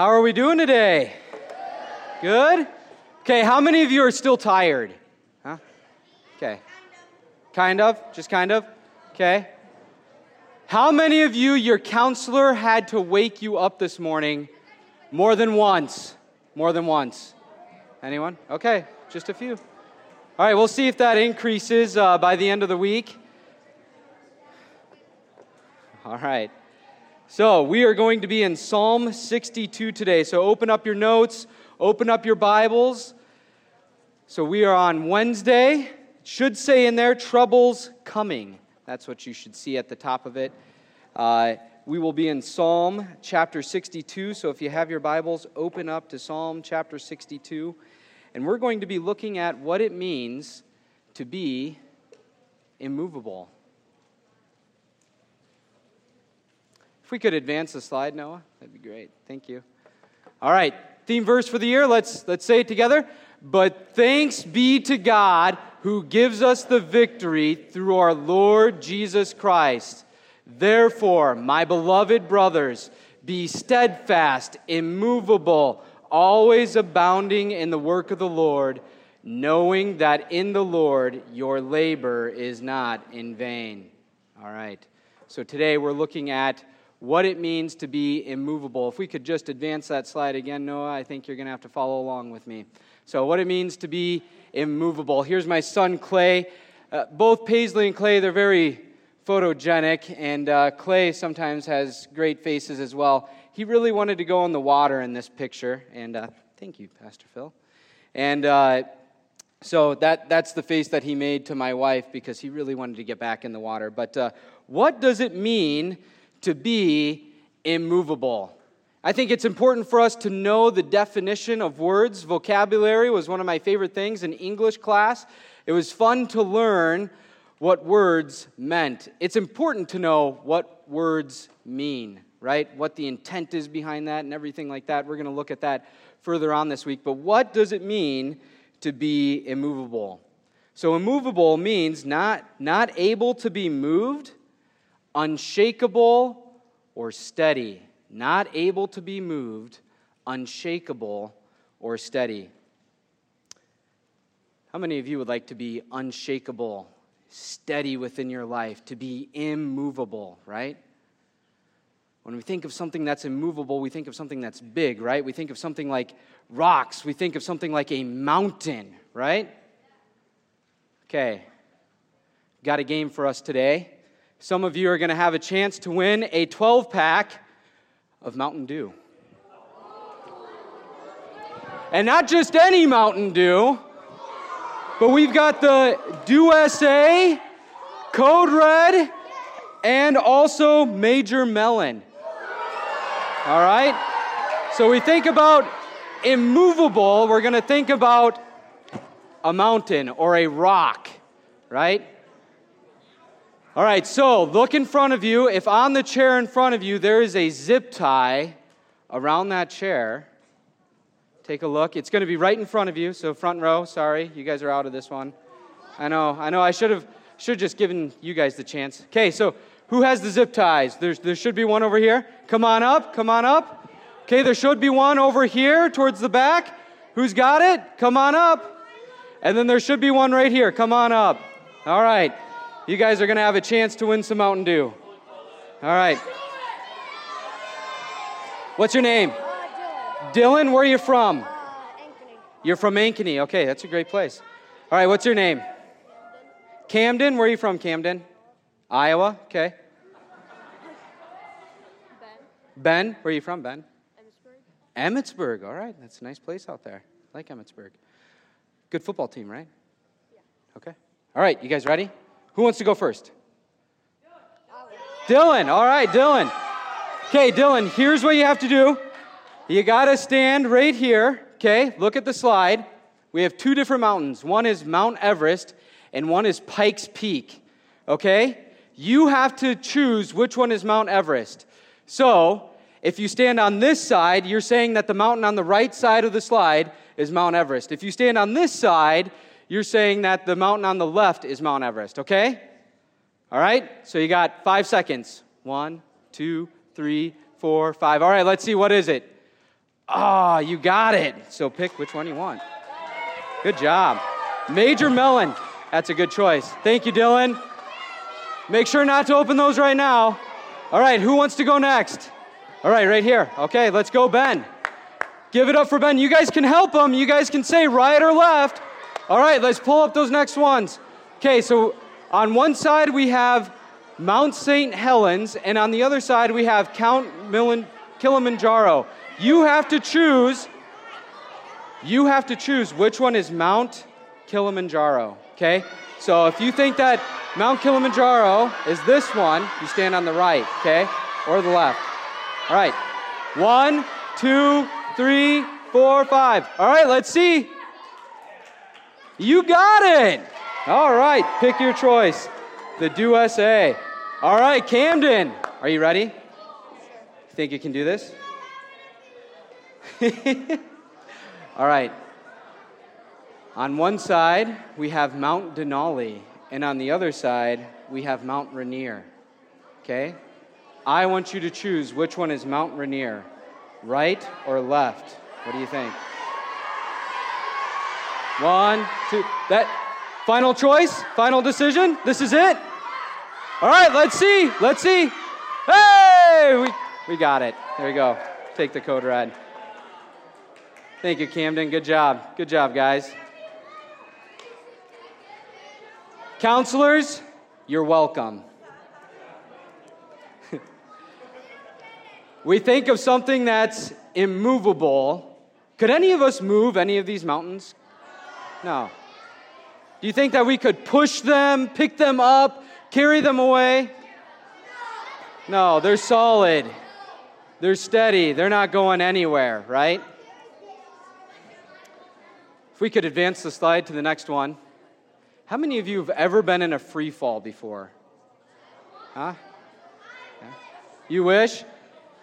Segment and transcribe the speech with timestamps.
[0.00, 1.12] How are we doing today?
[2.22, 2.66] Good?
[3.20, 4.94] Okay, how many of you are still tired?
[5.42, 5.58] Huh?
[6.38, 6.58] Okay.
[7.52, 8.00] Kind of?
[8.14, 8.64] Just kind of?
[9.12, 9.46] Okay.
[10.64, 14.48] How many of you, your counselor had to wake you up this morning
[15.12, 16.14] more than once?
[16.54, 17.34] More than once?
[18.02, 18.38] Anyone?
[18.50, 19.52] Okay, just a few.
[19.52, 23.18] All right, we'll see if that increases uh, by the end of the week.
[26.06, 26.50] All right.
[27.32, 30.24] So, we are going to be in Psalm 62 today.
[30.24, 31.46] So, open up your notes,
[31.78, 33.14] open up your Bibles.
[34.26, 35.82] So, we are on Wednesday.
[35.82, 38.58] It should say in there, troubles coming.
[38.84, 40.50] That's what you should see at the top of it.
[41.14, 41.54] Uh,
[41.86, 44.34] we will be in Psalm chapter 62.
[44.34, 47.76] So, if you have your Bibles, open up to Psalm chapter 62.
[48.34, 50.64] And we're going to be looking at what it means
[51.14, 51.78] to be
[52.80, 53.48] immovable.
[57.10, 59.10] If we could advance the slide, Noah, that'd be great.
[59.26, 59.64] Thank you.
[60.40, 60.72] All right,
[61.06, 61.84] theme verse for the year.
[61.84, 63.04] Let's let's say it together.
[63.42, 70.04] But thanks be to God who gives us the victory through our Lord Jesus Christ.
[70.46, 72.92] Therefore, my beloved brothers,
[73.24, 78.80] be steadfast, immovable, always abounding in the work of the Lord,
[79.24, 83.90] knowing that in the Lord your labor is not in vain.
[84.40, 84.86] All right.
[85.26, 86.64] So today we're looking at
[87.00, 88.88] what it means to be immovable.
[88.88, 91.62] If we could just advance that slide again, Noah, I think you're going to have
[91.62, 92.66] to follow along with me.
[93.06, 95.22] So, what it means to be immovable.
[95.22, 96.46] Here's my son, Clay.
[96.92, 98.80] Uh, both Paisley and Clay, they're very
[99.26, 103.30] photogenic, and uh, Clay sometimes has great faces as well.
[103.52, 106.88] He really wanted to go in the water in this picture, and uh, thank you,
[107.02, 107.52] Pastor Phil.
[108.14, 108.82] And uh,
[109.62, 112.96] so that, that's the face that he made to my wife because he really wanted
[112.96, 113.90] to get back in the water.
[113.90, 114.30] But uh,
[114.66, 115.98] what does it mean
[116.42, 117.32] to be
[117.64, 118.56] immovable.
[119.02, 122.22] I think it's important for us to know the definition of words.
[122.22, 125.24] Vocabulary was one of my favorite things in English class.
[125.66, 127.08] It was fun to learn
[127.58, 129.08] what words meant.
[129.20, 132.74] It's important to know what words mean, right?
[132.76, 135.06] What the intent is behind that and everything like that.
[135.06, 135.86] We're going to look at that
[136.20, 137.00] further on this week.
[137.04, 138.38] But what does it mean
[138.80, 140.20] to be immovable?
[140.74, 144.32] So, immovable means not, not able to be moved
[145.14, 146.62] unshakable
[146.94, 149.78] or steady, not able to be moved,
[150.26, 151.34] unshakable
[151.80, 152.50] or steady.
[154.72, 156.88] How many of you would like to be unshakable,
[157.28, 160.76] steady within your life, to be immovable, right?
[162.22, 165.24] When we think of something that's immovable, we think of something that's big, right?
[165.24, 166.12] We think of something like
[166.48, 167.04] rocks.
[167.04, 169.50] We think of something like a mountain, right?
[171.04, 171.44] Okay.
[172.62, 173.90] Got a game for us today.
[174.42, 177.44] Some of you are going to have a chance to win a 12 pack
[178.22, 178.94] of Mountain Dew.
[181.92, 183.78] And not just any Mountain Dew,
[184.98, 187.38] but we've got the Dew SA,
[188.12, 189.12] Code Red,
[189.84, 192.02] and also Major Melon.
[193.44, 193.94] All right?
[194.72, 195.70] So we think about
[196.24, 198.42] immovable, we're going to think about
[199.44, 201.10] a mountain or a rock,
[201.68, 202.06] right?
[203.76, 205.48] All right, so look in front of you.
[205.48, 208.56] If on the chair in front of you there is a zip tie
[209.10, 210.26] around that chair,
[211.44, 211.94] take a look.
[211.94, 213.84] It's going to be right in front of you, so front row.
[213.84, 215.32] Sorry, you guys are out of this one.
[216.00, 216.60] I know, I know.
[216.60, 219.02] I should have should have just given you guys the chance.
[219.02, 219.54] Okay, so
[219.86, 220.96] who has the zip ties?
[220.96, 222.26] There's, there should be one over here.
[222.48, 223.88] Come on up, come on up.
[224.24, 226.76] Okay, there should be one over here towards the back.
[227.14, 227.80] Who's got it?
[227.98, 228.84] Come on up.
[229.42, 230.72] And then there should be one right here.
[230.72, 231.40] Come on up.
[231.86, 232.34] All right.
[232.90, 234.92] You guys are going to have a chance to win some Mountain Dew.
[235.80, 236.18] All right.
[238.74, 239.30] What's your name?
[239.30, 239.34] Uh,
[240.32, 240.32] Dylan.
[240.32, 241.38] Dylan, where are you from?
[241.38, 242.36] Uh, Ankeny.
[242.64, 243.38] You're from Ankeny.
[243.42, 244.42] Okay, that's a great place.
[244.90, 245.62] All right, what's your name?
[246.88, 247.36] Camden.
[247.36, 248.24] Where are you from, Camden?
[248.90, 249.38] Iowa.
[249.44, 249.72] Okay.
[252.20, 252.28] Ben.
[252.76, 253.84] Ben, where are you from, Ben?
[254.96, 255.60] Emmetsburg.
[255.62, 255.64] Emmetsburg.
[255.64, 257.04] All right, that's a nice place out there.
[257.32, 257.90] I like Emmetsburg.
[258.90, 259.68] Good football team, right?
[260.34, 260.40] Yeah.
[260.76, 260.94] Okay.
[261.36, 262.10] All right, you guys ready?
[262.60, 263.30] Who wants to go first?
[265.26, 265.68] Dylan.
[265.68, 266.52] All right, Dylan.
[267.28, 268.98] Okay, Dylan, here's what you have to do.
[269.66, 271.40] You got to stand right here.
[271.54, 272.84] Okay, look at the slide.
[273.32, 274.44] We have two different mountains.
[274.44, 275.72] One is Mount Everest,
[276.12, 277.62] and one is Pikes Peak.
[278.06, 278.58] Okay?
[278.94, 281.64] You have to choose which one is Mount Everest.
[282.04, 282.68] So,
[283.00, 286.26] if you stand on this side, you're saying that the mountain on the right side
[286.26, 287.90] of the slide is Mount Everest.
[287.90, 289.30] If you stand on this side,
[289.70, 292.60] you're saying that the mountain on the left is Mount Everest, okay?
[293.52, 293.88] All right?
[294.02, 295.44] So you got five seconds.
[295.62, 296.02] One,
[296.32, 298.20] two, three, four, five.
[298.20, 298.74] All right, let's see.
[298.74, 299.32] What is it?
[300.08, 301.36] Ah, you got it.
[301.50, 302.60] So pick which one you want.
[303.62, 304.20] Good job.
[304.68, 305.54] Major melon.
[305.92, 306.68] That's a good choice.
[306.82, 307.56] Thank you, Dylan.
[308.68, 310.36] Make sure not to open those right now.
[310.90, 312.32] All right, who wants to go next?
[312.82, 313.48] All right, right here.
[313.56, 314.64] Okay, let's go, Ben.
[315.52, 316.18] Give it up for Ben.
[316.18, 317.14] You guys can help him.
[317.14, 318.82] You guys can say right or left.
[319.30, 320.98] All right, let's pull up those next ones.
[321.36, 321.94] Okay, so
[322.32, 323.72] on one side we have
[324.18, 324.92] Mount St.
[324.92, 327.86] Helens, and on the other side we have Count Milan-
[328.18, 329.06] Kilimanjaro.
[329.38, 330.68] You have to choose.
[332.02, 334.04] You have to choose which one is Mount
[334.48, 335.38] Kilimanjaro.
[335.54, 335.84] Okay?
[336.18, 337.22] So if you think that
[337.56, 341.06] Mount Kilimanjaro is this one, you stand on the right, okay?
[341.46, 342.00] Or the left.
[342.68, 342.94] All right.
[343.54, 344.04] One,
[344.36, 346.68] two, three, four, five.
[346.80, 347.70] All right, let's see.
[349.40, 350.42] You got it.
[350.86, 352.46] All right, pick your choice.
[352.98, 353.94] The Dew SA.
[354.42, 355.50] All right, Camden.
[355.80, 356.30] Are you ready?
[357.54, 358.34] Think you can do this?
[361.78, 362.12] All right.
[363.76, 368.74] On one side, we have Mount Denali, and on the other side, we have Mount
[368.74, 369.24] Rainier.
[370.02, 370.34] Okay?
[371.06, 373.42] I want you to choose which one is Mount Rainier,
[374.02, 375.30] right or left.
[375.64, 376.12] What do you think?
[378.60, 379.86] One, two, that
[380.44, 382.18] final choice, final decision.
[382.26, 382.76] This is it.
[383.80, 384.70] All right, let's see.
[384.82, 385.30] Let's see.
[385.86, 386.90] Hey, we,
[387.26, 387.74] we got it.
[387.96, 388.38] There you go.
[388.74, 389.54] Take the code red.
[391.22, 391.88] Thank you, Camden.
[391.88, 392.56] Good job.
[392.58, 393.30] Good job, guys.
[396.58, 397.40] Counselors,
[397.86, 398.62] you're welcome.
[402.64, 405.58] we think of something that's immovable.
[405.96, 407.94] Could any of us move any of these mountains?
[408.82, 409.10] No.
[410.20, 414.10] Do you think that we could push them, pick them up, carry them away?
[415.68, 416.86] No, they're solid.
[417.80, 418.52] They're steady.
[418.52, 420.22] They're not going anywhere, right?
[422.94, 424.76] If we could advance the slide to the next one.
[425.66, 428.10] How many of you have ever been in a free fall before?
[429.34, 429.54] Huh?
[430.60, 430.68] Yeah.
[431.28, 431.84] You wish?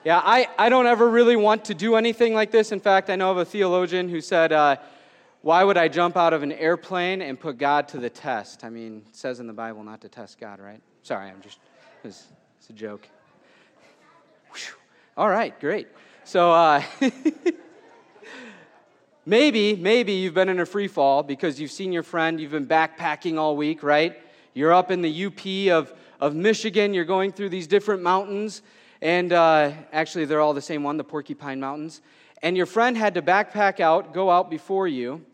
[0.03, 2.71] Yeah, I, I don't ever really want to do anything like this.
[2.71, 4.77] In fact, I know of a theologian who said, uh,
[5.47, 8.65] Why would I jump out of an airplane and put God to the test?
[8.65, 10.81] I mean, it says in the Bible not to test God, right?
[11.03, 11.59] Sorry, I'm just,
[12.03, 12.25] it's,
[12.59, 13.07] it's a joke.
[14.51, 14.75] Whew.
[15.15, 15.87] All right, great.
[16.25, 16.83] So, uh,
[19.25, 22.67] Maybe, maybe you've been in a free fall because you've seen your friend, you've been
[22.67, 24.21] backpacking all week, right?
[24.53, 28.63] You're up in the UP of, of Michigan, you're going through these different mountains,
[29.01, 32.01] and uh, actually, they're all the same one, the Porcupine Mountains.
[32.41, 35.25] And your friend had to backpack out, go out before you,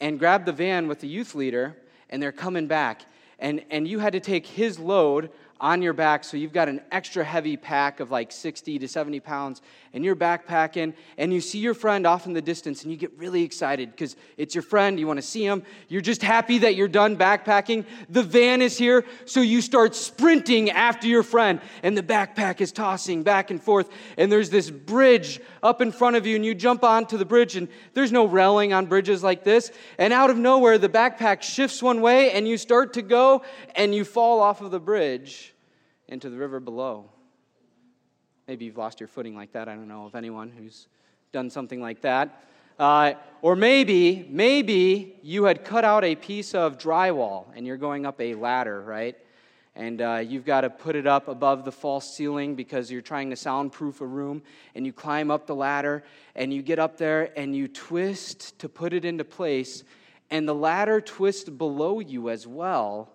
[0.00, 1.76] and grab the van with the youth leader,
[2.10, 3.02] and they're coming back.
[3.38, 6.80] And, and you had to take his load on your back, so you've got an
[6.92, 9.62] extra heavy pack of like 60 to 70 pounds,
[9.96, 13.18] and you're backpacking, and you see your friend off in the distance, and you get
[13.18, 15.62] really excited because it's your friend, you want to see him.
[15.88, 17.86] You're just happy that you're done backpacking.
[18.10, 22.72] The van is here, so you start sprinting after your friend, and the backpack is
[22.72, 23.88] tossing back and forth,
[24.18, 27.56] and there's this bridge up in front of you, and you jump onto the bridge,
[27.56, 31.82] and there's no railing on bridges like this, and out of nowhere, the backpack shifts
[31.82, 33.42] one way, and you start to go,
[33.74, 35.54] and you fall off of the bridge
[36.06, 37.08] into the river below.
[38.48, 39.68] Maybe you've lost your footing like that.
[39.68, 40.86] I don't know of anyone who's
[41.32, 42.44] done something like that.
[42.78, 48.06] Uh, or maybe, maybe you had cut out a piece of drywall and you're going
[48.06, 49.16] up a ladder, right?
[49.74, 53.30] And uh, you've got to put it up above the false ceiling because you're trying
[53.30, 54.42] to soundproof a room.
[54.76, 56.04] And you climb up the ladder
[56.36, 59.82] and you get up there and you twist to put it into place.
[60.30, 63.10] And the ladder twists below you as well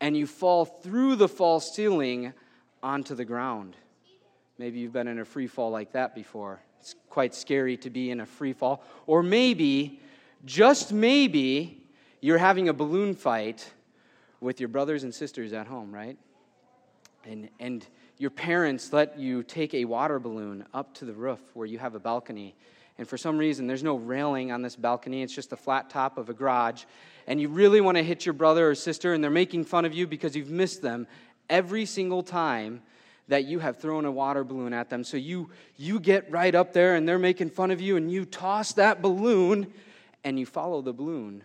[0.00, 2.32] and you fall through the false ceiling
[2.80, 3.76] onto the ground.
[4.62, 6.60] Maybe you've been in a free fall like that before.
[6.78, 8.84] It's quite scary to be in a free fall.
[9.08, 9.98] Or maybe,
[10.44, 11.82] just maybe,
[12.20, 13.68] you're having a balloon fight
[14.40, 16.16] with your brothers and sisters at home, right?
[17.24, 17.84] And, and
[18.18, 21.96] your parents let you take a water balloon up to the roof where you have
[21.96, 22.54] a balcony.
[22.98, 26.18] And for some reason, there's no railing on this balcony, it's just the flat top
[26.18, 26.84] of a garage
[27.26, 29.92] and you really want to hit your brother or sister, and they're making fun of
[29.92, 31.08] you because you've missed them
[31.50, 32.80] every single time
[33.28, 35.04] that you have thrown a water balloon at them.
[35.04, 38.24] So you, you get right up there, and they're making fun of you, and you
[38.24, 39.72] toss that balloon,
[40.24, 41.44] and you follow the balloon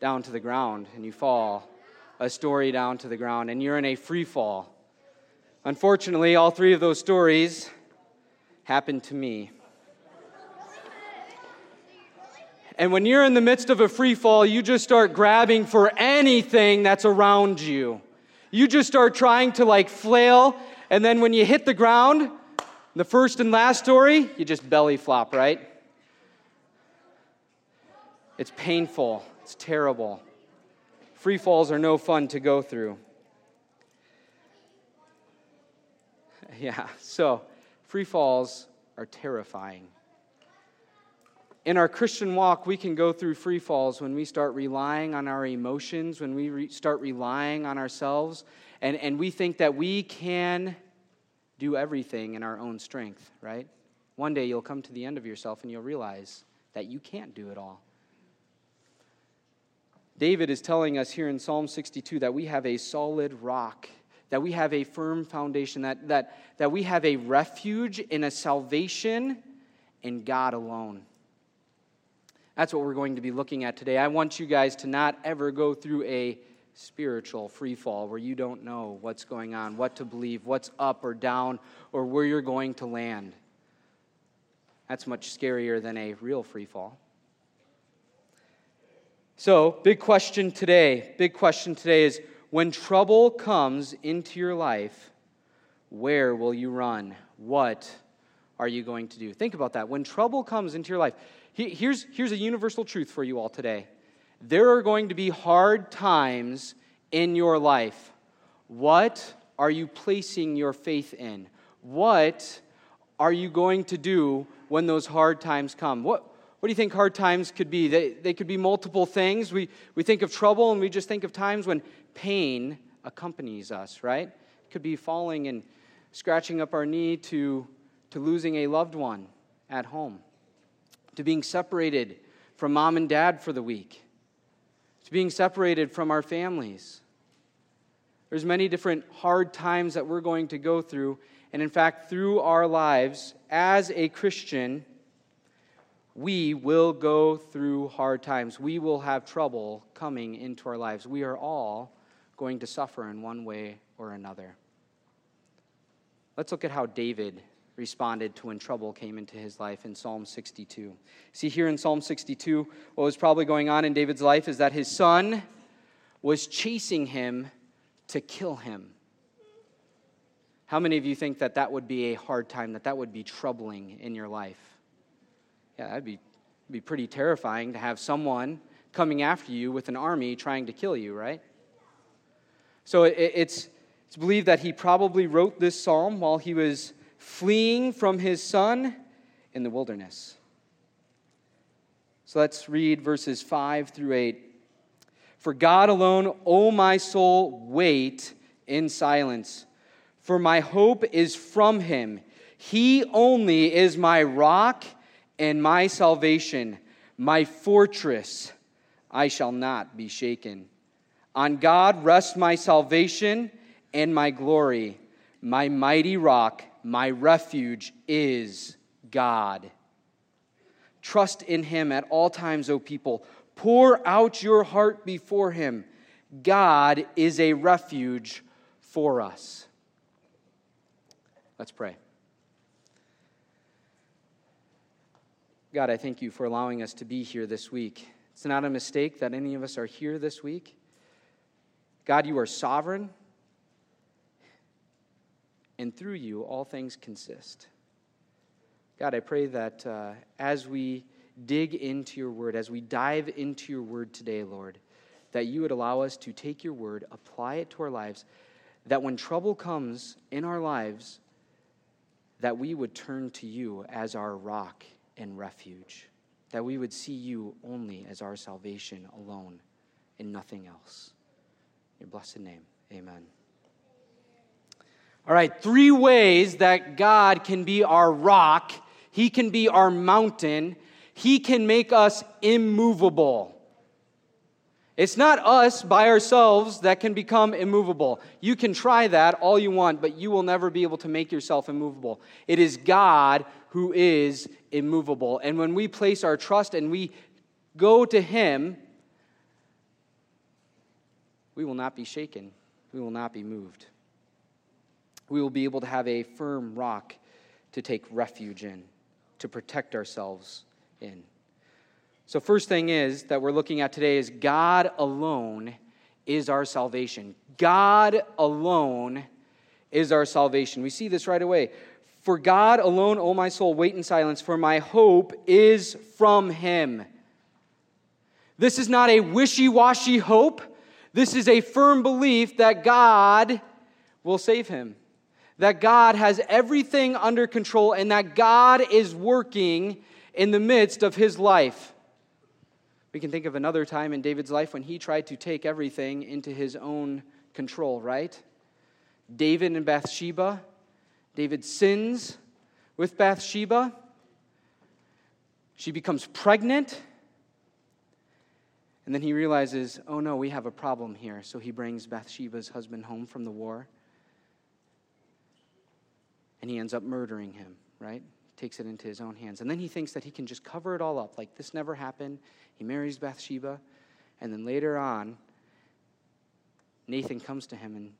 [0.00, 1.68] down to the ground, and you fall
[2.20, 4.74] a story down to the ground, and you're in a free fall.
[5.64, 7.70] Unfortunately, all three of those stories
[8.64, 9.50] happened to me.
[12.76, 15.92] And when you're in the midst of a free fall, you just start grabbing for
[15.96, 18.00] anything that's around you.
[18.54, 20.54] You just start trying to like flail,
[20.88, 22.30] and then when you hit the ground,
[22.94, 25.60] The first and last story, you just belly flop, right?
[28.38, 30.22] It's painful, it's terrible.
[31.14, 32.96] Free falls are no fun to go through.
[36.60, 37.42] Yeah, so
[37.88, 39.88] free falls are terrifying.
[41.64, 45.26] In our Christian walk, we can go through free falls when we start relying on
[45.26, 48.44] our emotions, when we re- start relying on ourselves,
[48.82, 50.76] and, and we think that we can
[51.58, 53.66] do everything in our own strength, right?
[54.16, 56.44] One day you'll come to the end of yourself and you'll realize
[56.74, 57.80] that you can't do it all.
[60.18, 63.88] David is telling us here in Psalm 62 that we have a solid rock,
[64.28, 68.30] that we have a firm foundation, that, that, that we have a refuge in a
[68.30, 69.42] salvation
[70.02, 71.02] in God alone.
[72.56, 73.98] That's what we're going to be looking at today.
[73.98, 76.38] I want you guys to not ever go through a
[76.74, 81.02] spiritual free fall where you don't know what's going on, what to believe, what's up
[81.04, 81.58] or down,
[81.92, 83.32] or where you're going to land.
[84.88, 86.98] That's much scarier than a real free fall.
[89.36, 92.20] So, big question today, big question today is
[92.50, 95.10] when trouble comes into your life,
[95.90, 97.16] where will you run?
[97.36, 97.90] What
[98.60, 99.32] are you going to do?
[99.32, 99.88] Think about that.
[99.88, 101.14] When trouble comes into your life,
[101.54, 103.86] here's, here's a universal truth for you all today
[104.40, 106.74] there are going to be hard times
[107.10, 108.12] in your life.
[108.68, 111.48] What are you placing your faith in?
[111.80, 112.60] What
[113.18, 116.02] are you going to do when those hard times come?
[116.02, 116.22] What,
[116.60, 117.88] what do you think hard times could be?
[117.88, 119.52] They, they could be multiple things.
[119.52, 121.82] We, we think of trouble and we just think of times when
[122.14, 124.28] pain accompanies us, right?
[124.28, 125.62] It could be falling and
[126.12, 127.66] scratching up our knee to,
[128.10, 129.26] to losing a loved one
[129.70, 130.18] at home,
[131.16, 132.16] to being separated
[132.56, 134.02] from mom and dad for the week,
[135.04, 137.00] to being separated from our families.
[138.30, 141.18] There's many different hard times that we're going to go through.
[141.52, 144.84] And in fact, through our lives as a Christian,
[146.14, 148.58] we will go through hard times.
[148.58, 151.06] We will have trouble coming into our lives.
[151.06, 151.92] We are all
[152.36, 154.56] going to suffer in one way or another.
[156.36, 157.42] Let's look at how David
[157.76, 160.92] responded to when trouble came into his life in Psalm 62.
[161.32, 164.72] See, here in Psalm 62, what was probably going on in David's life is that
[164.72, 165.42] his son
[166.22, 167.50] was chasing him
[168.08, 168.90] to kill him.
[170.66, 173.12] How many of you think that that would be a hard time, that that would
[173.12, 174.60] be troubling in your life?
[175.78, 176.18] Yeah, that'd be,
[176.70, 178.60] be pretty terrifying to have someone
[178.92, 181.42] coming after you with an army trying to kill you, right?
[182.84, 183.68] So it, it's,
[184.06, 186.92] it's believed that he probably wrote this psalm while he was
[187.24, 188.94] fleeing from his son
[189.54, 190.36] in the wilderness.
[192.26, 194.40] So let's read verses 5 through 8.
[195.38, 198.34] For God alone, O my soul, wait
[198.66, 199.64] in silence,
[200.20, 202.20] for my hope is from him.
[202.58, 204.84] He only is my rock
[205.38, 206.78] and my salvation,
[207.16, 208.52] my fortress.
[209.10, 210.68] I shall not be shaken.
[211.34, 213.50] On God rests my salvation
[213.92, 214.98] and my glory,
[215.40, 218.76] my mighty rock my refuge is
[219.10, 219.70] God.
[221.00, 223.24] Trust in him at all times, O people.
[223.56, 225.84] Pour out your heart before him.
[226.42, 228.44] God is a refuge
[228.80, 229.66] for us.
[231.58, 231.96] Let's pray.
[235.72, 238.08] God, I thank you for allowing us to be here this week.
[238.32, 240.76] It's not a mistake that any of us are here this week.
[242.04, 243.10] God, you are sovereign
[245.78, 247.68] and through you all things consist.
[248.98, 251.04] God, I pray that uh, as we
[251.46, 254.78] dig into your word, as we dive into your word today, Lord,
[255.32, 258.24] that you would allow us to take your word, apply it to our lives,
[258.86, 261.18] that when trouble comes in our lives,
[262.40, 264.84] that we would turn to you as our rock
[265.16, 266.08] and refuge,
[266.50, 269.60] that we would see you only as our salvation alone
[270.20, 271.12] and nothing else.
[271.98, 272.62] In your blessed name,
[272.92, 273.24] amen.
[275.26, 278.72] All right, three ways that God can be our rock,
[279.10, 280.76] He can be our mountain,
[281.14, 283.50] He can make us immovable.
[284.96, 288.20] It's not us by ourselves that can become immovable.
[288.40, 291.32] You can try that all you want, but you will never be able to make
[291.32, 292.20] yourself immovable.
[292.46, 295.40] It is God who is immovable.
[295.42, 297.10] And when we place our trust and we
[297.76, 298.76] go to Him,
[301.56, 302.52] we will not be shaken,
[302.92, 303.86] we will not be moved
[305.28, 307.14] we will be able to have a firm rock
[307.72, 308.84] to take refuge in,
[309.38, 310.64] to protect ourselves
[311.00, 311.22] in.
[312.26, 315.74] So, first thing is that we're looking at today is God alone
[316.26, 317.34] is our salvation.
[317.58, 319.24] God alone
[319.90, 320.82] is our salvation.
[320.82, 321.70] We see this right away.
[322.22, 327.04] For God alone, O my soul, wait in silence, for my hope is from him.
[328.56, 330.62] This is not a wishy washy hope.
[331.12, 333.60] This is a firm belief that God
[334.22, 334.96] will save him,
[335.58, 339.98] that God has everything under control, and that God is working
[340.34, 341.92] in the midst of his life.
[343.12, 346.24] We can think of another time in David's life when he tried to take everything
[346.24, 348.36] into his own control, right?
[349.34, 350.60] David and Bathsheba.
[351.36, 352.36] David sins
[352.96, 353.92] with Bathsheba.
[355.76, 357.00] She becomes pregnant.
[359.06, 361.42] And then he realizes, oh no, we have a problem here.
[361.44, 363.86] So he brings Bathsheba's husband home from the war.
[366.64, 368.22] And he ends up murdering him, right?
[368.56, 369.60] Takes it into his own hands.
[369.60, 371.36] And then he thinks that he can just cover it all up.
[371.36, 372.38] Like this never happened.
[372.76, 373.78] He marries Bathsheba.
[374.40, 375.36] And then later on,
[377.06, 378.12] Nathan comes to him and,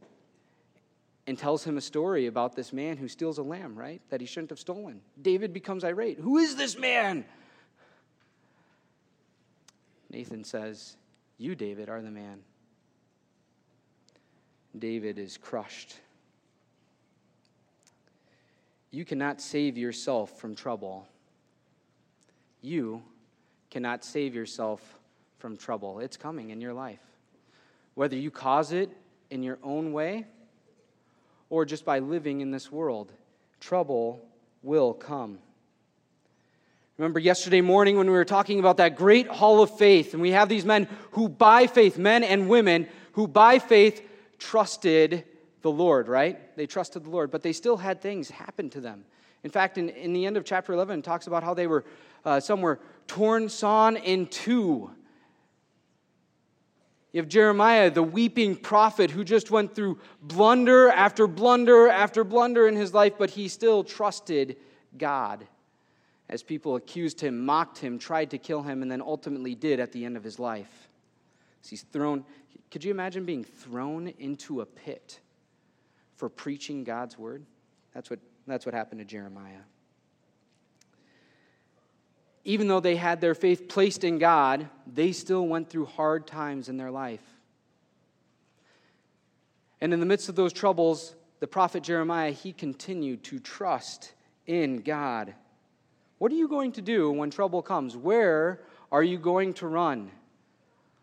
[1.26, 4.02] and tells him a story about this man who steals a lamb, right?
[4.10, 5.00] That he shouldn't have stolen.
[5.22, 6.18] David becomes irate.
[6.18, 7.24] Who is this man?
[10.10, 10.98] Nathan says,
[11.38, 12.40] You, David, are the man.
[14.78, 15.94] David is crushed.
[18.94, 21.08] You cannot save yourself from trouble.
[22.62, 23.02] You
[23.68, 24.80] cannot save yourself
[25.40, 25.98] from trouble.
[25.98, 27.00] It's coming in your life.
[27.94, 28.88] Whether you cause it
[29.30, 30.26] in your own way
[31.50, 33.10] or just by living in this world,
[33.58, 34.24] trouble
[34.62, 35.40] will come.
[36.96, 40.30] Remember yesterday morning when we were talking about that great hall of faith, and we
[40.30, 44.08] have these men who, by faith, men and women, who by faith
[44.38, 45.24] trusted
[45.64, 46.54] the Lord, right?
[46.58, 49.06] They trusted the Lord, but they still had things happen to them.
[49.44, 51.86] In fact, in, in the end of chapter 11, it talks about how they were,
[52.22, 54.90] uh, some were torn, sawn in two.
[57.12, 62.68] You have Jeremiah, the weeping prophet, who just went through blunder after blunder after blunder
[62.68, 64.56] in his life, but he still trusted
[64.98, 65.46] God
[66.28, 69.92] as people accused him, mocked him, tried to kill him, and then ultimately did at
[69.92, 70.90] the end of his life.
[71.66, 72.22] He's thrown,
[72.70, 75.20] could you imagine being thrown into a pit
[76.16, 77.44] for preaching God's word?
[77.94, 79.60] That's what, that's what happened to Jeremiah.
[82.44, 86.68] Even though they had their faith placed in God, they still went through hard times
[86.68, 87.22] in their life.
[89.80, 94.12] And in the midst of those troubles, the prophet Jeremiah, he continued to trust
[94.46, 95.34] in God.
[96.18, 97.96] What are you going to do when trouble comes?
[97.96, 98.60] Where
[98.92, 100.10] are you going to run?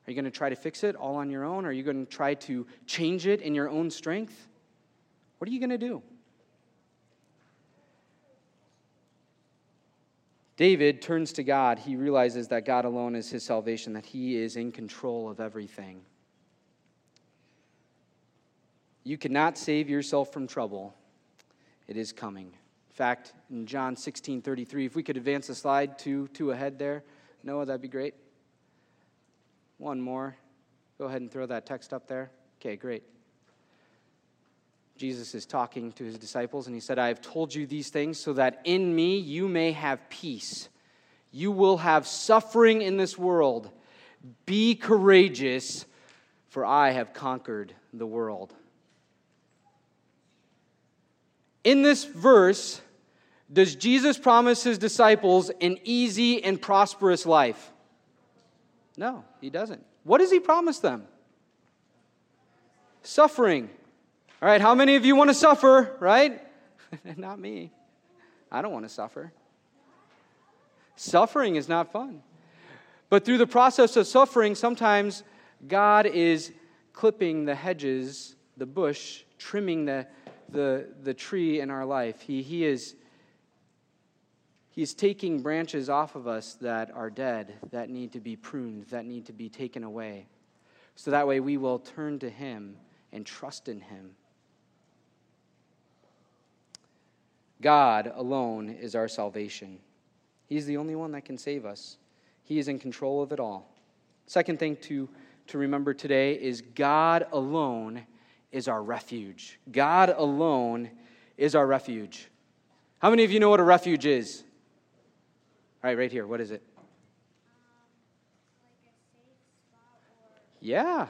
[0.07, 1.65] Are you going to try to fix it all on your own?
[1.65, 4.47] Are you going to try to change it in your own strength?
[5.41, 6.03] What are you going to do?
[10.55, 11.79] David turns to God.
[11.79, 16.01] He realizes that God alone is his salvation, that he is in control of everything.
[19.03, 20.93] You cannot save yourself from trouble,
[21.87, 25.97] it is coming In fact, in John 16 33, if we could advance the slide
[25.97, 27.03] two, two ahead there,
[27.43, 28.13] Noah, that'd be great.
[29.79, 30.35] One more.
[30.99, 32.29] Go ahead and throw that text up there.
[32.59, 33.01] Okay, great.
[35.01, 38.19] Jesus is talking to his disciples, and he said, I have told you these things
[38.19, 40.69] so that in me you may have peace.
[41.31, 43.71] You will have suffering in this world.
[44.45, 45.87] Be courageous,
[46.49, 48.53] for I have conquered the world.
[51.63, 52.79] In this verse,
[53.51, 57.71] does Jesus promise his disciples an easy and prosperous life?
[58.97, 59.83] No, he doesn't.
[60.03, 61.07] What does he promise them?
[63.01, 63.71] Suffering.
[64.41, 66.41] All right, how many of you want to suffer, right?
[67.17, 67.71] not me.
[68.51, 69.31] I don't want to suffer.
[70.95, 72.23] Suffering is not fun.
[73.09, 75.23] But through the process of suffering, sometimes
[75.67, 76.51] God is
[76.93, 80.07] clipping the hedges, the bush, trimming the,
[80.49, 82.21] the, the tree in our life.
[82.21, 82.95] He, he is
[84.71, 89.05] He's taking branches off of us that are dead, that need to be pruned, that
[89.05, 90.27] need to be taken away.
[90.95, 92.77] So that way we will turn to Him
[93.11, 94.15] and trust in Him.
[97.61, 99.79] God alone is our salvation.
[100.47, 101.97] He's the only one that can save us.
[102.43, 103.73] He is in control of it all.
[104.25, 105.07] Second thing to,
[105.47, 108.03] to remember today is God alone
[108.51, 109.59] is our refuge.
[109.71, 110.89] God alone
[111.37, 112.29] is our refuge.
[112.99, 114.43] How many of you know what a refuge is?
[115.83, 116.27] All right, right here.
[116.27, 116.61] What is it?
[120.59, 121.07] Yeah.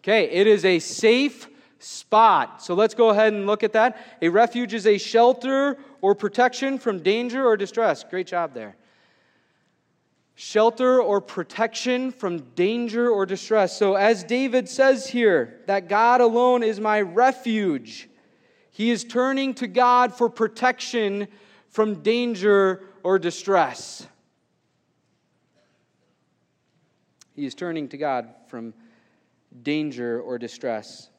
[0.00, 1.48] Okay, it is a safe
[1.80, 2.62] spot.
[2.62, 3.96] So let's go ahead and look at that.
[4.22, 8.04] A refuge is a shelter or protection from danger or distress.
[8.04, 8.76] Great job there.
[10.34, 13.76] Shelter or protection from danger or distress.
[13.76, 18.08] So, as David says here, that God alone is my refuge.
[18.70, 21.28] He is turning to God for protection
[21.68, 24.06] from danger or distress.
[27.34, 28.72] He is turning to God from
[29.62, 31.10] danger or distress.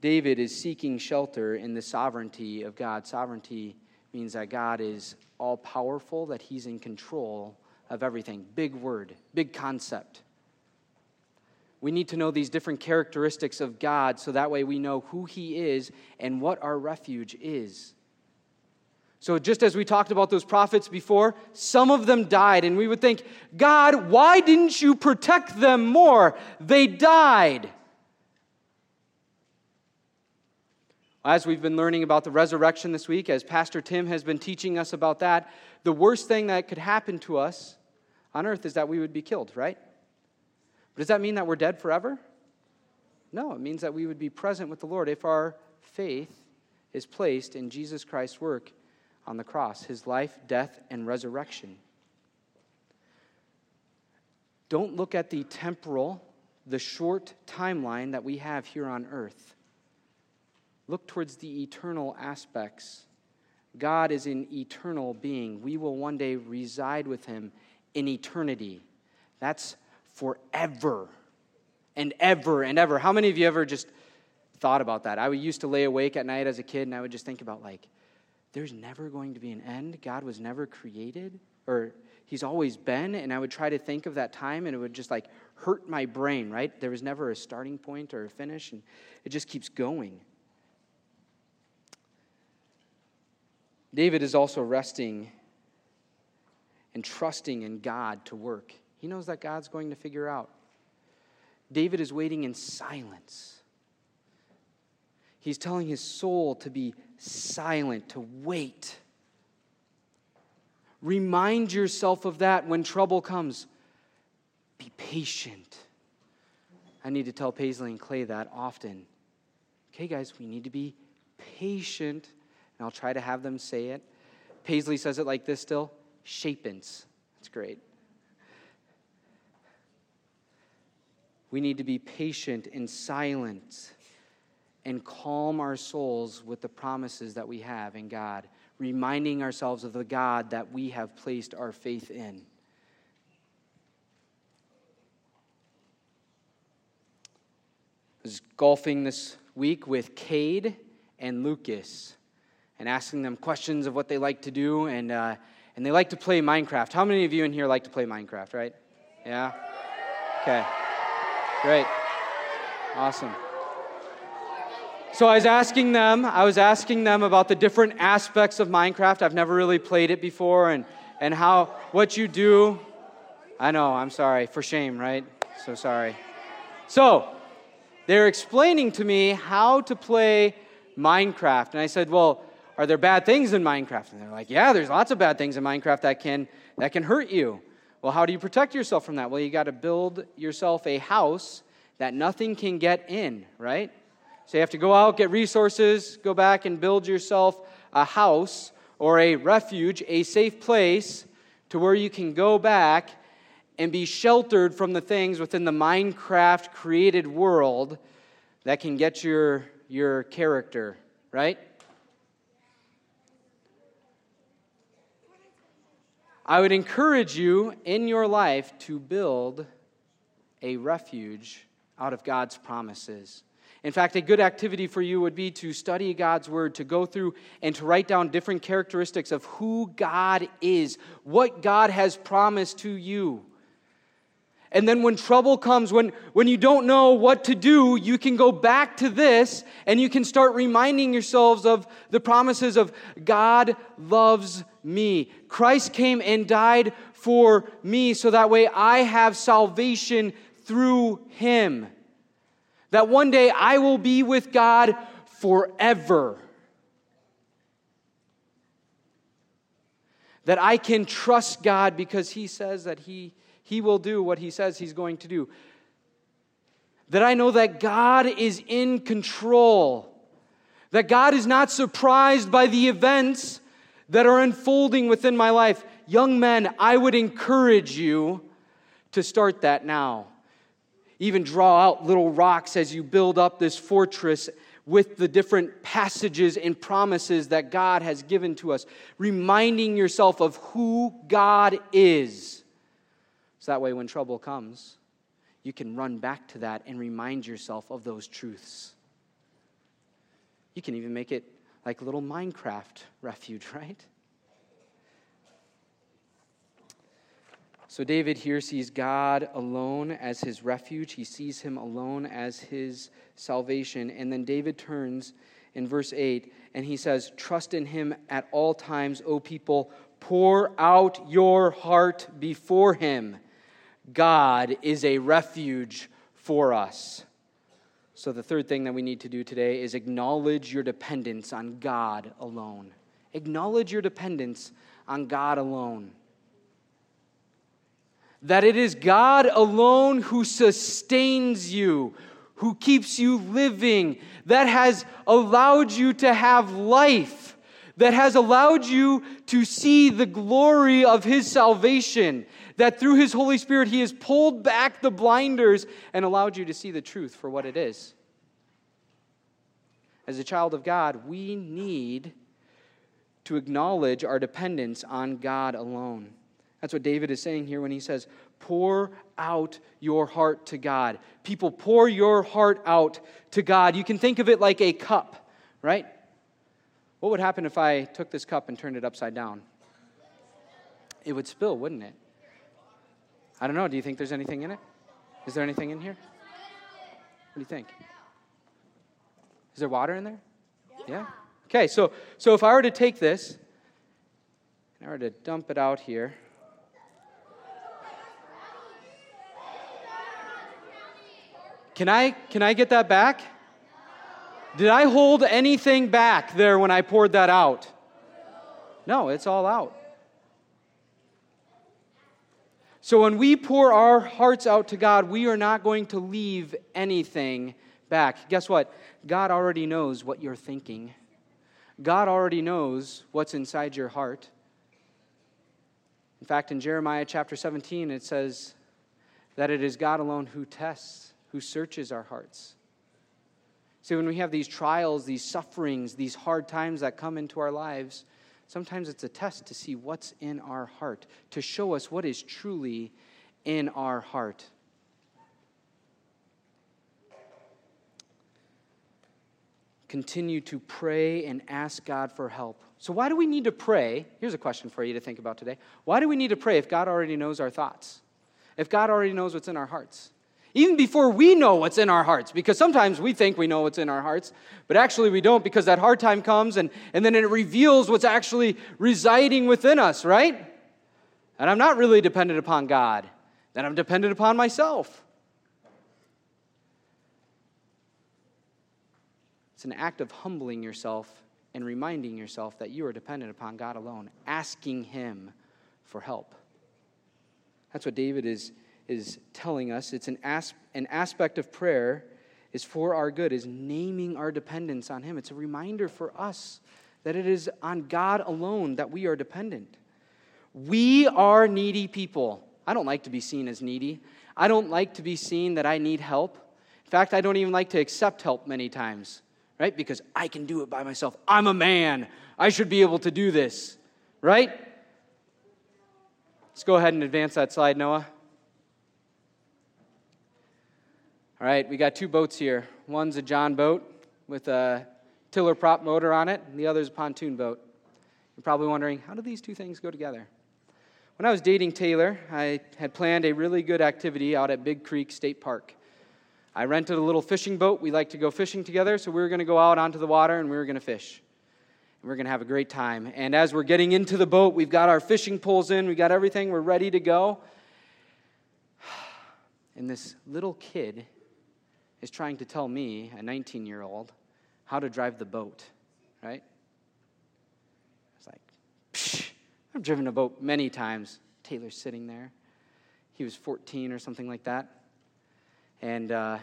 [0.00, 3.06] David is seeking shelter in the sovereignty of God.
[3.06, 3.76] Sovereignty
[4.12, 7.56] means that God is all powerful, that he's in control
[7.90, 8.44] of everything.
[8.54, 10.22] Big word, big concept.
[11.80, 15.24] We need to know these different characteristics of God so that way we know who
[15.24, 17.94] he is and what our refuge is.
[19.20, 22.86] So, just as we talked about those prophets before, some of them died, and we
[22.86, 23.22] would think,
[23.56, 26.36] God, why didn't you protect them more?
[26.60, 27.70] They died.
[31.26, 34.78] As we've been learning about the resurrection this week, as Pastor Tim has been teaching
[34.78, 37.76] us about that, the worst thing that could happen to us
[38.32, 39.76] on earth is that we would be killed, right?
[40.94, 42.16] But does that mean that we're dead forever?
[43.32, 46.44] No, it means that we would be present with the Lord if our faith
[46.92, 48.70] is placed in Jesus Christ's work
[49.26, 51.76] on the cross, his life, death, and resurrection.
[54.68, 56.22] Don't look at the temporal,
[56.68, 59.55] the short timeline that we have here on earth.
[60.88, 63.02] Look towards the eternal aspects.
[63.78, 65.60] God is an eternal being.
[65.60, 67.52] We will one day reside with him
[67.94, 68.80] in eternity.
[69.40, 69.76] That's
[70.14, 71.08] forever
[71.94, 72.98] and ever and ever.
[72.98, 73.88] How many of you ever just
[74.58, 75.18] thought about that?
[75.18, 77.42] I used to lay awake at night as a kid and I would just think
[77.42, 77.86] about, like,
[78.52, 80.00] there's never going to be an end.
[80.00, 81.92] God was never created, or
[82.24, 83.14] He's always been.
[83.14, 85.88] And I would try to think of that time and it would just like hurt
[85.88, 86.78] my brain, right?
[86.80, 88.82] There was never a starting point or a finish, and
[89.24, 90.20] it just keeps going.
[93.96, 95.32] David is also resting
[96.94, 98.74] and trusting in God to work.
[98.98, 100.50] He knows that God's going to figure out.
[101.72, 103.62] David is waiting in silence.
[105.40, 108.98] He's telling his soul to be silent, to wait.
[111.00, 113.66] Remind yourself of that when trouble comes.
[114.76, 115.78] Be patient.
[117.02, 119.06] I need to tell Paisley and Clay that often.
[119.94, 120.94] Okay, guys, we need to be
[121.58, 122.28] patient
[122.78, 124.02] and I'll try to have them say it.
[124.64, 125.92] Paisley says it like this still
[126.24, 127.06] Shapens.
[127.38, 127.78] That's great.
[131.50, 133.92] We need to be patient and silent
[134.84, 139.92] and calm our souls with the promises that we have in God, reminding ourselves of
[139.92, 142.42] the God that we have placed our faith in.
[148.18, 150.76] I was golfing this week with Cade
[151.20, 152.15] and Lucas
[152.78, 154.86] and asking them questions of what they like to do.
[154.86, 155.36] And, uh,
[155.76, 156.92] and they like to play Minecraft.
[156.92, 158.74] How many of you in here like to play Minecraft, right?
[159.24, 159.52] Yeah?
[160.42, 160.64] Okay.
[161.62, 161.86] Great.
[162.94, 163.34] Awesome.
[165.12, 169.22] So I was asking them, I was asking them about the different aspects of Minecraft.
[169.22, 170.84] I've never really played it before and,
[171.20, 172.78] and how what you do.
[173.58, 174.46] I know, I'm sorry.
[174.46, 175.24] For shame, right?
[175.64, 176.16] So sorry.
[176.88, 177.28] So,
[178.06, 180.54] they're explaining to me how to play
[180.96, 181.72] Minecraft.
[181.72, 182.42] And I said, Well,
[182.78, 184.12] are there bad things in Minecraft?
[184.12, 186.46] And they're like, yeah, there's lots of bad things in Minecraft that can,
[186.78, 187.60] that can hurt you.
[188.02, 189.30] Well, how do you protect yourself from that?
[189.30, 191.62] Well, you got to build yourself a house
[191.98, 193.90] that nothing can get in, right?
[194.46, 197.58] So you have to go out, get resources, go back and build yourself
[197.92, 201.26] a house or a refuge, a safe place
[201.70, 203.10] to where you can go back
[203.78, 207.98] and be sheltered from the things within the Minecraft created world
[208.64, 210.96] that can get your, your character,
[211.32, 211.58] right?
[216.48, 219.66] I would encourage you in your life to build
[220.62, 221.66] a refuge
[221.98, 223.42] out of God's promises.
[223.82, 227.04] In fact, a good activity for you would be to study God's Word, to go
[227.04, 232.78] through and to write down different characteristics of who God is, what God has promised
[232.78, 233.44] to you.
[234.72, 238.36] And then when trouble comes, when, when you don't know what to do, you can
[238.36, 242.92] go back to this and you can start reminding yourselves of the promises of
[243.24, 245.30] God loves me.
[245.48, 250.32] Christ came and died for me so that way I have salvation
[250.64, 251.86] through him.
[252.90, 254.96] That one day I will be with God
[255.40, 256.38] forever.
[260.44, 263.32] That I can trust God because he says that he
[263.66, 265.48] he will do what he says he's going to do.
[267.08, 270.08] That I know that God is in control,
[270.92, 273.60] that God is not surprised by the events
[274.10, 275.84] that are unfolding within my life.
[276.06, 278.40] Young men, I would encourage you
[279.10, 280.28] to start that now.
[281.18, 284.48] Even draw out little rocks as you build up this fortress
[284.86, 288.86] with the different passages and promises that God has given to us,
[289.18, 292.62] reminding yourself of who God is.
[293.66, 294.96] So that way, when trouble comes,
[295.64, 298.94] you can run back to that and remind yourself of those truths.
[300.76, 301.42] You can even make it
[301.84, 304.06] like a little Minecraft refuge, right?
[307.88, 311.14] So David here sees God alone as his refuge.
[311.14, 314.12] He sees him alone as his salvation.
[314.12, 315.32] And then David turns
[315.74, 319.90] in verse 8 and he says, Trust in him at all times, O people.
[320.20, 323.38] Pour out your heart before him.
[324.12, 327.24] God is a refuge for us.
[328.14, 331.78] So, the third thing that we need to do today is acknowledge your dependence on
[331.78, 332.92] God alone.
[333.34, 334.72] Acknowledge your dependence
[335.06, 336.12] on God alone
[338.46, 342.14] that it is God alone who sustains you,
[342.56, 347.55] who keeps you living, that has allowed you to have life,
[347.96, 353.58] that has allowed you to see the glory of His salvation, that through His Holy
[353.58, 357.48] Spirit He has pulled back the blinders and allowed you to see the truth for
[357.48, 358.14] what it is.
[360.26, 362.32] As a child of God, we need
[363.44, 366.30] to acknowledge our dependence on God alone.
[366.80, 368.26] That's what David is saying here when he says,
[368.58, 371.18] Pour out your heart to God.
[371.44, 373.20] People, pour your heart out
[373.52, 373.94] to God.
[373.94, 375.48] You can think of it like a cup,
[375.82, 376.06] right?
[377.20, 379.62] What would happen if I took this cup and turned it upside down?
[381.24, 382.14] It would spill, wouldn't it?
[383.60, 383.88] I don't know.
[383.88, 384.78] Do you think there's anything in it?
[385.46, 386.16] Is there anything in here?
[386.16, 387.88] What do you think?
[389.74, 390.38] Is there water in there?
[391.08, 391.26] Yeah.
[391.66, 393.58] Okay, so so if I were to take this
[395.00, 396.34] and I were to dump it out here,
[401.96, 403.40] Can I, can I get that back?
[404.76, 407.88] Did I hold anything back there when I poured that out?
[409.06, 409.96] No, it's all out.
[413.00, 416.74] So when we pour our hearts out to God, we are not going to leave
[416.94, 417.74] anything
[418.08, 418.48] back.
[418.48, 418.92] Guess what?
[419.26, 421.14] God already knows what you're thinking.
[422.02, 424.50] God already knows what's inside your heart.
[426.40, 428.74] In fact, in Jeremiah chapter 17, it says
[429.54, 432.75] that it is God alone who tests who searches our hearts.
[434.06, 437.72] See, when we have these trials, these sufferings, these hard times that come into our
[437.72, 438.24] lives,
[438.68, 442.40] sometimes it's a test to see what's in our heart, to show us what is
[442.40, 443.10] truly
[443.64, 444.64] in our heart.
[450.06, 452.80] Continue to pray and ask God for help.
[452.98, 454.24] So, why do we need to pray?
[454.38, 455.78] Here's a question for you to think about today.
[456.04, 458.20] Why do we need to pray if God already knows our thoughts?
[458.76, 460.30] If God already knows what's in our hearts?
[460.76, 463.96] Even before we know what's in our hearts, because sometimes we think we know what's
[463.96, 464.52] in our hearts,
[464.88, 468.24] but actually we don't because that hard time comes and, and then it reveals what's
[468.26, 470.70] actually residing within us, right?
[471.58, 473.26] And I'm not really dependent upon God,
[473.72, 475.24] then I'm dependent upon myself.
[479.76, 483.96] It's an act of humbling yourself and reminding yourself that you are dependent upon God
[483.96, 485.52] alone, asking Him
[486.04, 486.54] for help.
[487.94, 488.72] That's what David is
[489.08, 490.12] is telling us.
[490.12, 492.24] It's an, as, an aspect of prayer
[492.72, 495.38] is for our good, is naming our dependence on Him.
[495.38, 496.80] It's a reminder for us
[497.24, 499.96] that it is on God alone that we are dependent.
[500.74, 502.66] We are needy people.
[502.86, 504.20] I don't like to be seen as needy.
[504.56, 506.56] I don't like to be seen that I need help.
[507.04, 509.42] In fact, I don't even like to accept help many times,
[509.80, 509.96] right?
[509.96, 511.36] Because I can do it by myself.
[511.48, 512.26] I'm a man.
[512.58, 513.96] I should be able to do this,
[514.40, 514.70] right?
[516.70, 518.26] Let's go ahead and advance that slide, Noah.
[521.58, 522.86] All right, we got two boats here.
[523.06, 525.06] One's a John boat with a
[525.50, 527.80] tiller prop motor on it, and the other's a pontoon boat.
[528.54, 530.46] You're probably wondering, how do these two things go together?
[531.38, 535.02] When I was dating Taylor, I had planned a really good activity out at Big
[535.02, 535.94] Creek State Park.
[536.74, 538.02] I rented a little fishing boat.
[538.02, 540.26] We like to go fishing together, so we were going to go out onto the
[540.26, 541.40] water and we were going to fish.
[542.20, 543.32] And we are going to have a great time.
[543.34, 546.32] And as we're getting into the boat, we've got our fishing poles in, we've got
[546.32, 547.60] everything, we're ready to go.
[549.98, 551.24] And this little kid
[552.20, 554.32] is trying to tell me, a 19 year old,
[554.84, 555.84] how to drive the boat,
[556.42, 556.62] right?
[558.38, 558.60] It's like,
[559.12, 559.50] Psh,
[559.94, 561.40] I've driven a boat many times.
[561.62, 562.52] Taylor's sitting there.
[563.34, 564.88] He was 14 or something like that.
[566.00, 566.58] And uh,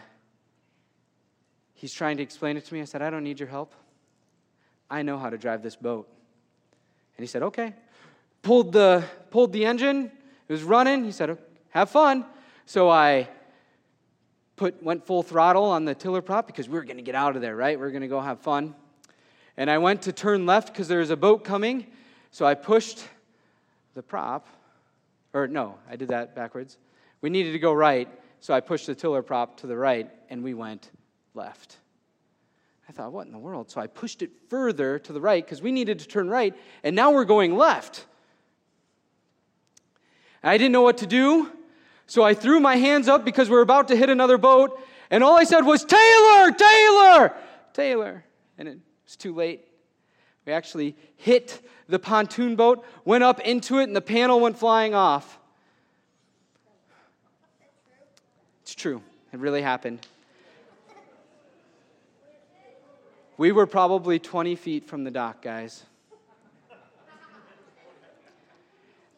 [1.74, 2.80] he's trying to explain it to me.
[2.80, 3.74] I said, I don't need your help.
[4.90, 6.08] I know how to drive this boat.
[7.16, 7.74] And he said, okay.
[8.42, 10.10] Pulled the, pulled the engine.
[10.48, 11.04] It was running.
[11.04, 11.36] He said,
[11.70, 12.24] have fun.
[12.66, 13.28] So I
[14.56, 17.36] put went full throttle on the tiller prop because we were going to get out
[17.36, 17.78] of there, right?
[17.78, 18.74] We are going to go have fun.
[19.56, 21.86] And I went to turn left because there was a boat coming.
[22.30, 23.04] So I pushed
[23.94, 24.48] the prop,
[25.32, 26.78] or no, I did that backwards.
[27.20, 28.08] We needed to go right,
[28.40, 30.90] so I pushed the tiller prop to the right, and we went
[31.34, 31.78] left.
[32.88, 33.70] I thought, what in the world?
[33.70, 36.94] So I pushed it further to the right because we needed to turn right, and
[36.94, 38.04] now we're going left.
[40.42, 41.50] I didn't know what to do,
[42.06, 45.24] so I threw my hands up because we were about to hit another boat, and
[45.24, 47.34] all I said was, Taylor, Taylor,
[47.72, 48.24] Taylor.
[48.58, 49.66] And it was too late.
[50.46, 54.94] We actually hit the pontoon boat, went up into it, and the panel went flying
[54.94, 55.38] off.
[58.62, 59.02] It's true.
[59.32, 60.06] It really happened.
[63.36, 65.82] We were probably 20 feet from the dock, guys.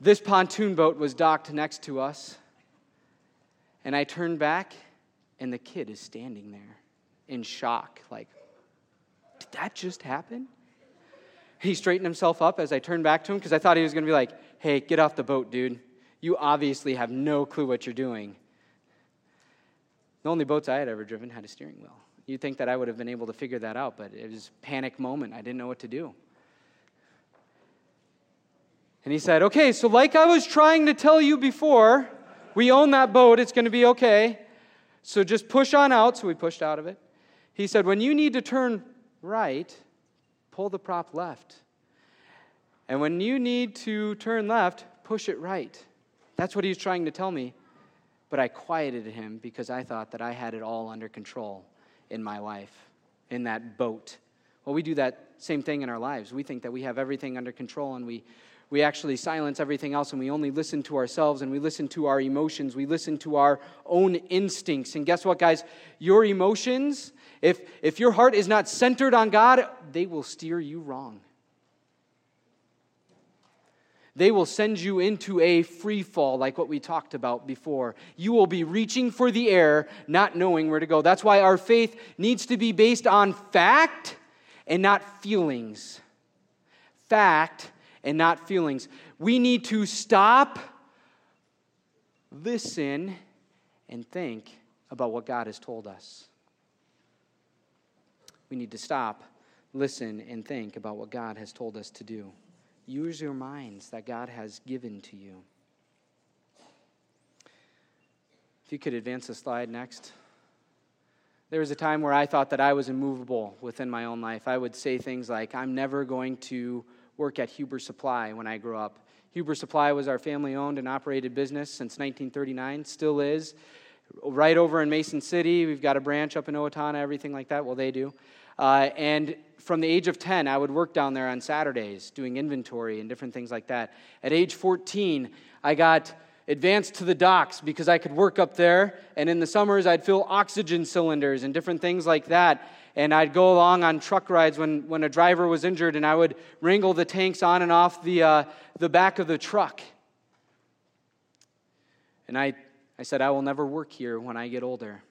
[0.01, 2.37] This pontoon boat was docked next to us.
[3.87, 4.75] And I turned back,
[5.39, 6.77] and the kid is standing there
[7.29, 8.27] in shock, like,
[9.39, 10.49] did that just happen?
[11.61, 13.95] He straightened himself up as I turned back to him because I thought he was
[13.95, 15.79] going to be like, hey, get off the boat, dude.
[16.21, 18.35] You obviously have no clue what you're doing.
[20.25, 21.97] The only boats I had ever driven had a steering wheel.
[22.27, 24.49] You'd think that I would have been able to figure that out, but it was
[24.49, 25.33] a panic moment.
[25.33, 26.13] I didn't know what to do.
[29.05, 32.11] And he said, Okay, so like I was trying to tell you before,
[32.57, 33.39] we own that boat.
[33.39, 34.41] It's going to be okay.
[35.03, 36.17] So just push on out.
[36.17, 36.99] So we pushed out of it.
[37.53, 38.83] He said, When you need to turn
[39.23, 39.73] right,
[40.51, 41.57] pull the prop left.
[42.89, 45.81] And when you need to turn left, push it right.
[46.37, 47.53] That's what he was trying to tell me.
[48.31, 51.65] But I quieted him because I thought that I had it all under control
[52.11, 52.73] in my life,
[53.31, 54.17] in that boat.
[54.65, 56.33] Well, we do that same thing in our lives.
[56.33, 58.25] We think that we have everything under control and we,
[58.69, 62.07] we actually silence everything else and we only listen to ourselves and we listen to
[62.07, 62.75] our emotions.
[62.75, 64.97] We listen to our own instincts.
[64.97, 65.63] And guess what, guys?
[65.99, 70.81] Your emotions, if, if your heart is not centered on God, they will steer you
[70.81, 71.21] wrong
[74.17, 77.95] they will send you into a free fall, like what we talked about before.
[78.17, 81.03] You will be reaching for the air, not knowing where to go.
[81.03, 84.17] That's why our faith needs to be based on fact
[84.67, 86.01] and not feelings.
[87.11, 87.71] Fact
[88.07, 88.89] and not feelings.
[89.19, 90.61] We need to stop,
[92.31, 93.17] listen,
[93.89, 94.57] and think
[94.91, 96.29] about what God has told us.
[98.49, 99.25] We need to stop,
[99.75, 102.31] listen, and think about what God has told us to do.
[102.87, 105.43] Use your minds that God has given to you.
[108.65, 110.13] If you could advance the slide next.
[111.51, 114.47] There was a time where I thought that I was immovable within my own life.
[114.47, 116.85] I would say things like, I'm never going to
[117.17, 119.07] work at Huber Supply when I grew up.
[119.33, 123.55] Huber Supply was our family owned and operated business since 1939, still is.
[124.23, 127.65] Right over in Mason City, we've got a branch up in Owatonna, everything like that.
[127.65, 128.15] Well, they do.
[128.59, 132.37] Uh, and from the age of 10, I would work down there on Saturdays doing
[132.37, 133.93] inventory and different things like that.
[134.23, 135.31] At age 14,
[135.63, 136.15] I got
[136.49, 138.99] advanced to the docks because I could work up there.
[139.17, 142.71] And in the summers, I'd fill oxygen cylinders and different things like that.
[142.97, 146.15] And I'd go along on truck rides when, when a driver was injured, and I
[146.15, 148.45] would wrangle the tanks on and off the, uh,
[148.79, 149.83] the back of the truck.
[152.27, 152.55] And I,
[152.99, 155.03] I said, I will never work here when I get older.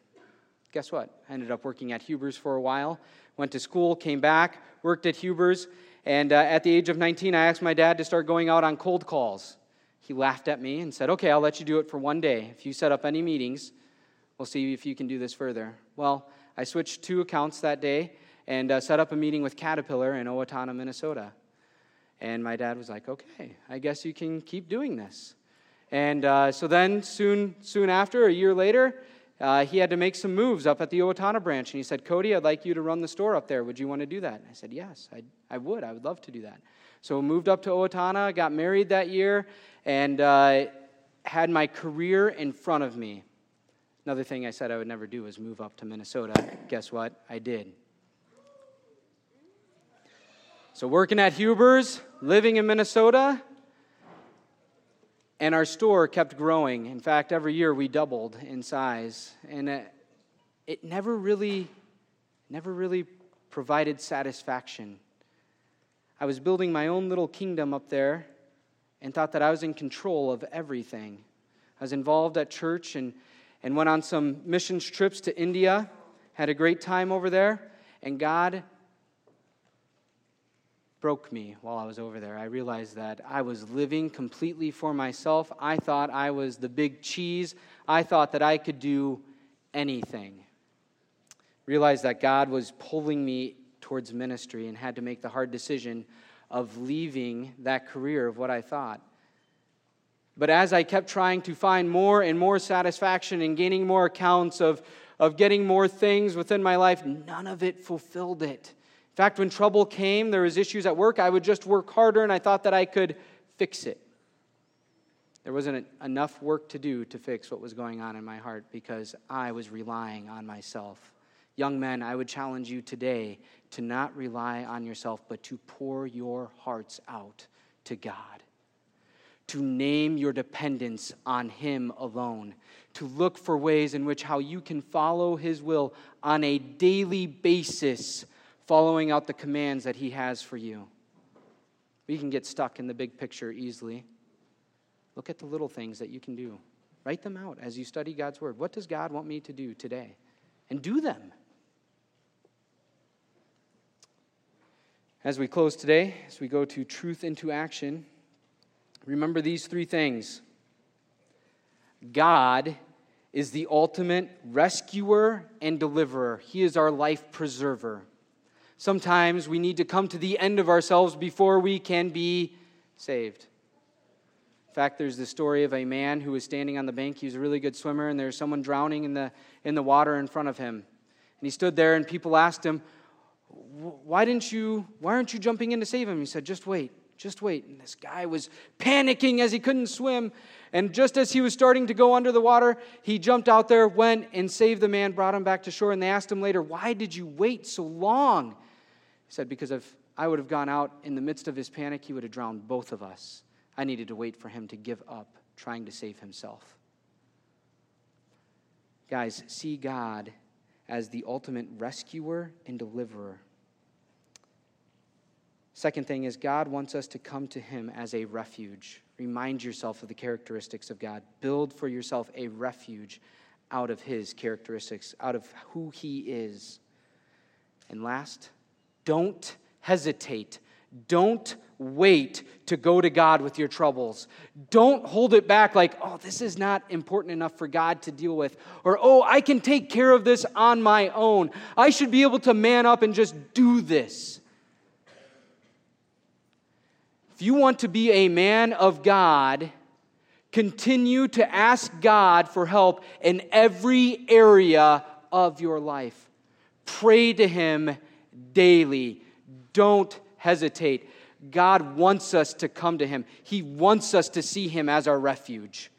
[0.73, 1.21] Guess what?
[1.29, 2.99] I ended up working at Huber's for a while
[3.37, 5.67] went to school, came back, worked at Huber's,
[6.05, 8.63] and uh, at the age of 19, I asked my dad to start going out
[8.63, 9.57] on cold calls.
[9.99, 12.53] He laughed at me and said, Okay, I'll let you do it for one day.
[12.55, 13.71] If you set up any meetings,
[14.37, 15.75] we'll see if you can do this further.
[15.95, 18.13] Well, I switched two accounts that day
[18.47, 21.31] and uh, set up a meeting with Caterpillar in Owatonna, Minnesota.
[22.21, 25.35] And my dad was like, Okay, I guess you can keep doing this.
[25.91, 29.03] And uh, so then, soon, soon after, a year later,
[29.39, 31.73] uh, he had to make some moves up at the Owatonna branch.
[31.73, 33.63] And he said, Cody, I'd like you to run the store up there.
[33.63, 34.35] Would you want to do that?
[34.35, 35.83] And I said, Yes, I, I would.
[35.83, 36.59] I would love to do that.
[37.01, 39.45] So moved up to Owatonna, got married that year,
[39.85, 40.65] and uh,
[41.23, 43.23] had my career in front of me.
[44.05, 46.51] Another thing I said I would never do was move up to Minnesota.
[46.69, 47.23] Guess what?
[47.27, 47.73] I did.
[50.73, 53.41] So, working at Huber's, living in Minnesota,
[55.39, 56.85] and our store kept growing.
[56.85, 59.33] In fact, every year we doubled in size.
[59.49, 59.91] And it,
[60.67, 61.67] it never really,
[62.47, 63.05] never really
[63.49, 64.99] provided satisfaction.
[66.19, 68.27] I was building my own little kingdom up there
[69.01, 71.23] and thought that I was in control of everything.
[71.81, 73.11] I was involved at church and,
[73.65, 75.89] and went on some missions trips to India,
[76.33, 77.71] had a great time over there,
[78.03, 78.61] and God
[81.01, 82.37] broke me while I was over there.
[82.37, 85.51] I realized that I was living completely for myself.
[85.59, 87.55] I thought I was the big cheese.
[87.87, 89.19] I thought that I could do
[89.73, 90.43] anything.
[91.65, 96.05] Realized that God was pulling me towards ministry and had to make the hard decision
[96.51, 99.01] of leaving that career of what I thought.
[100.37, 104.59] But as I kept trying to find more and more satisfaction and gaining more accounts
[104.59, 104.81] of,
[105.17, 108.73] of getting more things within my life, none of it fulfilled it.
[108.73, 112.21] In fact, when trouble came, there was issues at work, I would just work harder
[112.21, 113.15] and I thought that I could
[113.57, 114.01] fix it.
[115.45, 118.65] There wasn't enough work to do to fix what was going on in my heart
[118.71, 121.13] because I was relying on myself.
[121.55, 123.39] Young men, I would challenge you today
[123.71, 127.47] to not rely on yourself, but to pour your hearts out
[127.85, 128.34] to God
[129.47, 132.55] to name your dependence on Him alone,
[132.93, 135.93] to look for ways in which how you can follow His will
[136.23, 138.25] on a daily basis,
[138.65, 140.87] following out the commands that He has for you.
[142.07, 144.05] We can get stuck in the big picture easily.
[145.15, 146.59] Look at the little things that you can do.
[147.03, 148.57] Write them out as you study God's Word.
[148.57, 150.15] What does God want me to do today?
[150.69, 151.31] And do them.
[155.23, 158.05] As we close today, as we go to truth into action,
[159.05, 160.41] Remember these three things
[162.11, 162.75] God
[163.33, 168.03] is the ultimate rescuer and deliverer, He is our life preserver.
[168.77, 172.53] Sometimes we need to come to the end of ourselves before we can be
[172.97, 173.47] saved.
[174.67, 177.17] In fact, there's the story of a man who was standing on the bank.
[177.17, 179.31] He was a really good swimmer, and there's someone drowning in the,
[179.63, 180.75] in the water in front of him.
[180.75, 180.83] And
[181.41, 182.81] he stood there, and people asked him,
[183.47, 186.19] Why didn't you, why aren't you jumping in to save him?
[186.19, 186.91] He said, Just wait.
[187.17, 187.65] Just wait.
[187.65, 188.49] And this guy was
[188.79, 190.31] panicking as he couldn't swim.
[190.73, 193.87] And just as he was starting to go under the water, he jumped out there,
[193.87, 195.91] went and saved the man, brought him back to shore.
[195.91, 198.51] And they asked him later, Why did you wait so long?
[198.51, 202.03] He said, Because if I would have gone out in the midst of his panic,
[202.03, 203.43] he would have drowned both of us.
[203.77, 206.77] I needed to wait for him to give up trying to save himself.
[209.09, 210.31] Guys, see God
[210.89, 213.39] as the ultimate rescuer and deliverer.
[215.75, 219.03] Second thing is, God wants us to come to Him as a refuge.
[219.19, 221.21] Remind yourself of the characteristics of God.
[221.41, 223.19] Build for yourself a refuge
[223.71, 226.79] out of His characteristics, out of who He is.
[227.89, 228.51] And last,
[229.03, 230.59] don't hesitate.
[231.09, 234.29] Don't wait to go to God with your troubles.
[234.69, 238.37] Don't hold it back like, oh, this is not important enough for God to deal
[238.37, 238.55] with.
[238.85, 241.51] Or, oh, I can take care of this on my own.
[241.75, 244.39] I should be able to man up and just do this.
[247.35, 249.69] If you want to be a man of God,
[250.53, 256.29] continue to ask God for help in every area of your life.
[256.85, 257.97] Pray to Him
[258.53, 259.21] daily.
[259.73, 261.09] Don't hesitate.
[261.51, 265.19] God wants us to come to Him, He wants us to see Him as our
[265.19, 265.91] refuge.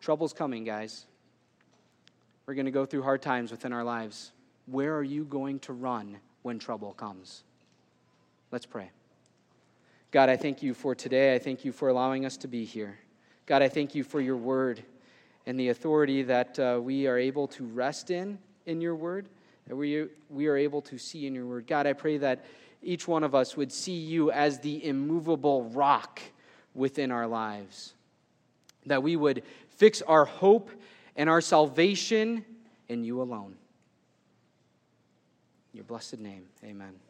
[0.00, 1.06] Trouble's coming, guys.
[2.44, 4.32] We're going to go through hard times within our lives.
[4.66, 7.44] Where are you going to run when trouble comes?
[8.50, 8.90] Let's pray.
[10.10, 11.34] God, I thank you for today.
[11.34, 12.98] I thank you for allowing us to be here.
[13.46, 14.82] God, I thank you for your word
[15.46, 19.28] and the authority that uh, we are able to rest in in your word,
[19.68, 21.66] that we, we are able to see in your word.
[21.66, 22.44] God, I pray that
[22.82, 26.20] each one of us would see you as the immovable rock
[26.74, 27.94] within our lives,
[28.86, 29.42] that we would
[29.76, 30.70] fix our hope
[31.16, 32.44] and our salvation
[32.88, 33.54] in you alone.
[35.72, 37.09] In your blessed name, amen.